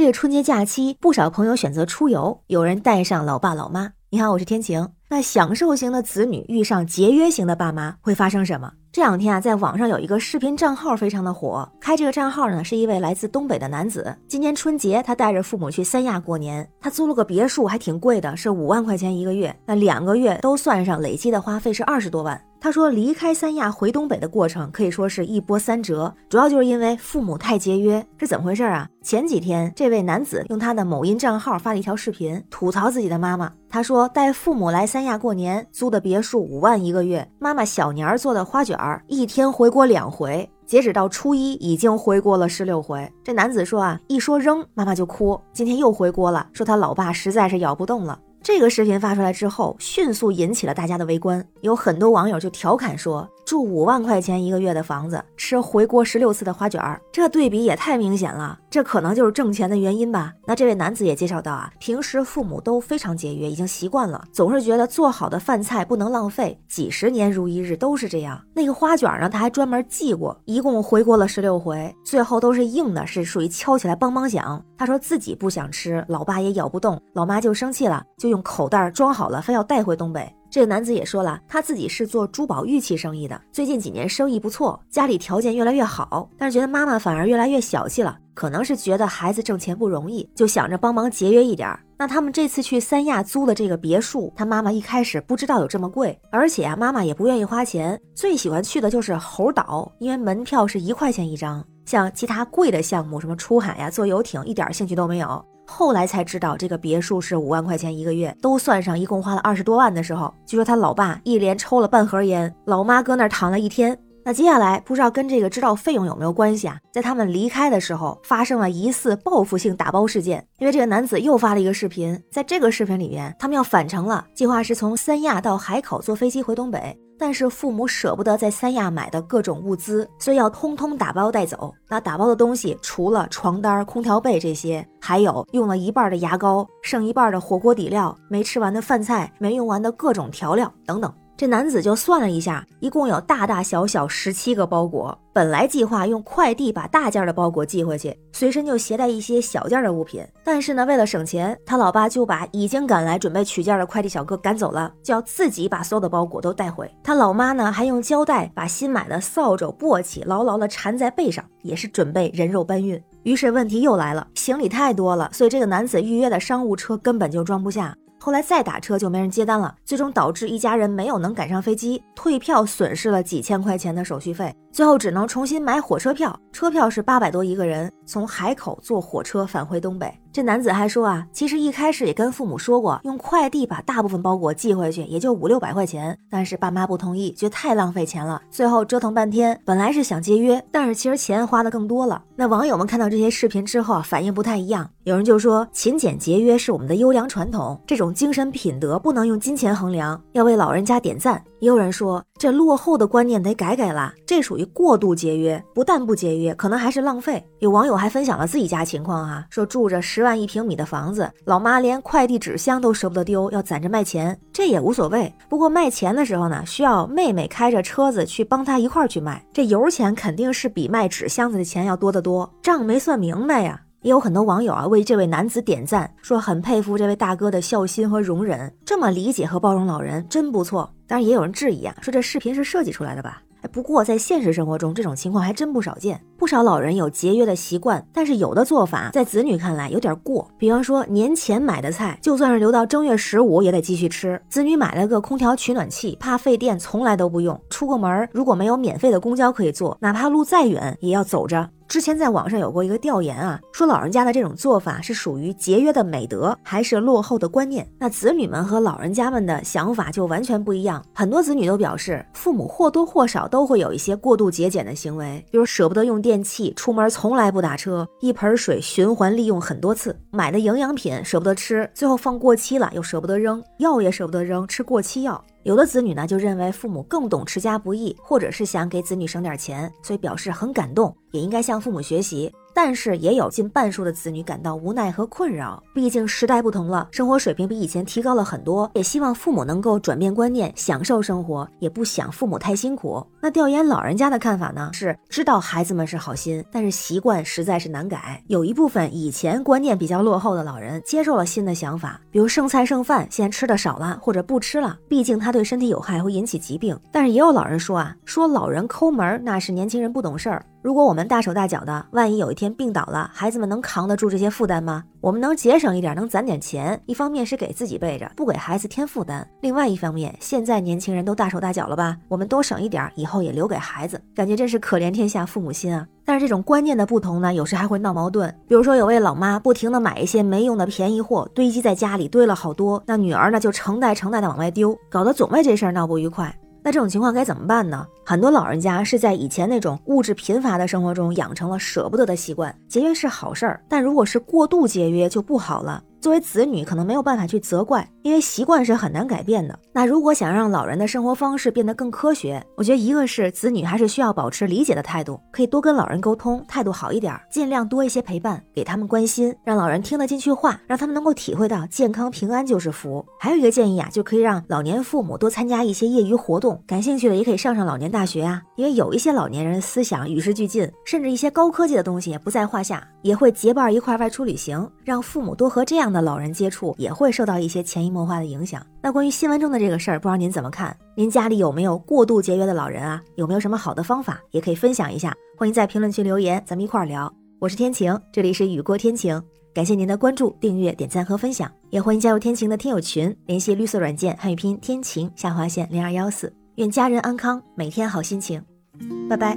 [0.00, 3.92] 这个春节假期，不少朋友选择出游，有人带上老爸老妈。
[4.08, 4.88] 你好，我是天晴。
[5.10, 8.72] 那享受型的子女遇上节约型的爸妈，会发生什么？
[8.90, 11.70] 这两天啊，在网上有一个视频账号非常的火。
[11.78, 14.16] 开这个账号呢，是一位来自东北的男子。
[14.26, 16.66] 今年春节，他带着父母去三亚过年。
[16.80, 19.54] 他租了个别墅，还挺贵的，是五万块钱一个月。
[19.66, 22.42] 那两个月都算上，累计的花费是二十多万。
[22.62, 28.06] 他说，离开三亚回东北的过程可以说是一波三折，主要就是因为父母太节约。
[28.18, 28.86] 是怎么回事啊？
[29.02, 33.50] 前几天，这位男子用他的某音账号发了一条视频，吐槽自己的妈妈。
[33.70, 43.10] 他说，带父母来三亚过年，租的别墅五万一个月，妈妈小年儿做的花卷儿，一天回国两回，截止到初一已经回国了十六回。
[43.24, 45.40] 这男子说啊，一说扔，妈妈就哭。
[45.54, 48.18] 今天又回国了，说他老爸实在是咬不动了。
[48.42, 53.28] 这个视频发出来之后，迅速引起了大家的围观，有很多网友就调侃说。
[53.44, 58.56] 住五万块钱一个月的房子，吃回国十六次的花卷儿，这对比也太明显了。
[58.70, 60.32] 这可能就是挣钱的原因吧。
[60.46, 68.40] 那这位男子也介绍到啊，平时父母都非常节约，已经习惯了，总是觉得做好的饭菜不能浪费，几十年如一日都是这样。
[68.54, 74.64] 那个花卷呢，他还专门记过，一共回国了十六回，最后都是硬的，是属于敲起来梆梆响。
[74.78, 80.34] 他说自己不想吃，老爸也咬不动，老妈就生气了，就用口袋装好了，非要带回东北。
[80.50, 91.68] 这个男子也说了，他自己是做珠宝玉器生意的，最近几年生意不错，家里条件越来越好，但是觉得妈妈反而越来越小气了，可能是觉得孩子挣钱不容易，就想着帮忙节约一点。
[91.96, 105.44] 那他们这次去三亚租的这个别墅，他妈妈一开始不知道有这么贵，而且啊，妈妈也不愿意花钱，最喜欢去的就是猴岛，因为门票是一块钱一张，像其他贵的项目，什么出海呀、坐游艇，一点兴趣都没有。
[105.70, 113.96] 后来才知道，这个别墅是五万块钱一个月，都算上，一共花了二十多万的时候，据说他老爸一连抽了半盒烟，老妈搁那儿躺了一天。
[114.22, 116.76] 那接下来不知道跟这个知道费用有没有关系啊？
[116.92, 126.94] 在他们离开的时候，发生了疑似报复性打包事件，因为这个男子又发了一个视频，在这个视频里面，他们要返程了，计划是从三亚到海口坐飞机回东北。
[127.20, 131.72] 但是父母舍不得在三亚买的各种物资，所以要通通打包带走。
[131.86, 141.12] 那打包的东西除了床单、空调被这些，还有用了一半的牙膏、剩一半的火锅底料、没吃完的饭菜、没用完的各种调料等等。
[141.40, 145.18] 这男子就算了一下，一共有大大小小十七个包裹。
[145.32, 150.22] 本来计划用快递把大件的包裹寄回去，随身就携带一些小件的物品。
[150.44, 156.86] 但是呢，为了省钱，他老爸就把已经赶来准备取件的快递小哥赶走了，叫自己把所有的包裹都带回。
[157.02, 163.02] 他老妈呢，还用胶带把新买的扫帚、簸箕牢牢地缠在背上，也是准备人肉搬运。
[163.22, 167.96] 于是问题又来了，行李太多了，所以这个男子预约的商务车根本就装不下。
[168.22, 180.19] 后来再打车就没人接单了，最终导致一家人没有能赶上飞机，退票损失了几千块钱的手续费，最后只能重新买火车票，车票是八百多一个人，从海口坐火车返回东北。
[180.32, 188.40] 这男子还说啊，其实一开始也跟父母说过，用快递把大部分包裹寄回去，也就五六百块钱，但是爸妈不同意，觉得太浪费钱了。
[188.50, 192.22] 最后折腾半天，本来是想节约，但是其实钱花的更多了。
[192.36, 201.42] 那网友们看到这些视频之后啊，反应不太一样，有人就说勤俭节约是我们的优良传统，这种精神品德不能用金钱衡量，要为老人家点赞。
[201.60, 207.44] 也有人说，这落后的观念得改改啦，这属于过度节约，不但不节约，可能还是浪费。
[207.58, 215.32] 有网友还分享了自己家情况啊，说住着十万一平米的房子，老妈连快递纸箱都舍不得丢，要攒着卖钱，这也无所谓。
[215.48, 223.78] 不过卖钱的时候呢，需要妹妹开着车子去帮他一块儿去卖，这油钱肯定是比卖纸箱子的钱要多得多，账没算明白呀。
[224.02, 230.90] 也有很多网友啊为这位男子点赞，说很佩服这位大哥的孝心和容忍，这么理解和包容老人，真不错。
[231.06, 233.42] 当然也有人质疑啊，说这视频是设计出来的吧？
[233.72, 236.18] 不过在现实生活中，这种情况还真不少见。
[236.38, 240.50] 不少老人有节约的习惯，但是有的做法在子女看来有点过。
[240.56, 244.40] 比方说年前买的菜，就算是留到正月十五也得继续吃。
[244.48, 247.60] 子女买了个空调取暖器，怕费电，从来都不用。
[247.68, 251.68] 出个门如果没有免费的公交可以坐，哪怕路再远也要走着。
[251.90, 257.84] 之前在网上有过一个调研啊，说老人家的这种做法是属于节约的美德，还是落后的观念？
[257.98, 261.04] 那子女们和老人家们的想法就完全不一样。
[261.12, 275.44] 很多子女都表示，父母或多或少都会有一些过度节俭的行为，比如舍不得用电器，出门从来不打车，一盆水循环利用很多次，买的营养品舍不得吃，最后放过期了又舍不得扔，药也舍不得扔，吃过期药。
[275.62, 282.50] 有的子女呢，就认为父母更懂持家不易，或者是想给子女省点钱，所以表示很感动，也应该向父母学习。
[282.74, 285.82] 但是也有近半数的子女感到无奈和困扰。
[285.94, 293.26] 毕竟时代不同了，生活水平比以前提高了很多，也希望父母能够转变观念，享受生活，也不想父母太辛苦。
[293.40, 294.90] 那调研老人家的看法呢？
[294.92, 298.42] 是知道孩子们是好心，但是习惯实在是难改。
[298.46, 306.98] 有一部分以前观念比较落后的老人接受了新的想法，比如剩菜剩饭现在吃的少了，或者不吃了，毕竟它对身体有害，会引起疾病。
[307.10, 310.64] 但是也有老人说啊，说老人抠门那是年轻人不懂事儿。
[310.82, 315.04] 如果我们大手大脚的，万一有一天病倒了，孩子们能扛得住这些负担吗？
[315.20, 326.06] 我们能节省一点，能攒点钱，一方面是给自己备着，不给孩子添负担；另外一方面，现在年轻人都大手大脚了吧，我们多省一点，以后也留给孩子，感觉真是可怜天下父母心啊！
[326.24, 328.48] 但是这种观念的不同呢，有时还会闹矛盾。
[328.66, 336.56] 比如说，有位老妈不停的买一些没用的便宜货，堆积在家里，堆了好多，那女儿呢就成袋成袋的往外丢，搞得总为这事儿闹不愉快。
[336.82, 338.06] 那这种情况该怎么办呢？
[338.30, 342.72] 很多老人家是在以前那种物质贫乏的生活中养成了舍不得的习惯。
[342.86, 346.00] 节约是好事儿，但如果是过度节约就不好了。
[346.20, 349.76] 作为子女，可能没有办法去责怪，因为习惯是很难改变的。
[349.90, 363.24] 那如果想让老人的生活方式变得更科学，我觉得一个是子女还是需要保持理解的态度，可以多跟老人沟通，态度好一点，尽量多一些陪伴，给他们关心，让老人听得进去话，让他们能够体会到健康平安就是福。
[363.38, 376.12] 还有一个建议啊，就可以让老年父母多参加一些业余活动，感兴趣的也可以上上老年大大学啊，因为有一些老年人思想与时俱进，甚至一些高科技的东西也不在话下，也会结伴一块外出旅行，让父母多和这样。
[376.12, 378.86] 的老人接触也会受到一些潜移默化的影响。
[379.00, 380.94] 那关于新闻中的这个事儿，不知道您怎么看？
[381.14, 383.22] 您家里有没有过度节约的老人啊？
[383.36, 385.34] 有没有什么好的方法，也可以分享一下。
[385.56, 387.32] 欢迎在评论区留言，咱们一块儿聊。
[387.58, 396.52] 我是天晴，这里是雨过天晴，感谢您的关注、订阅、点赞和分享，也欢迎加入天晴的听友群，联系绿色软件汉语拼音天晴下划线零二幺四。
[396.80, 398.64] 愿家人安康，每天好心情。
[399.28, 399.54] 拜拜。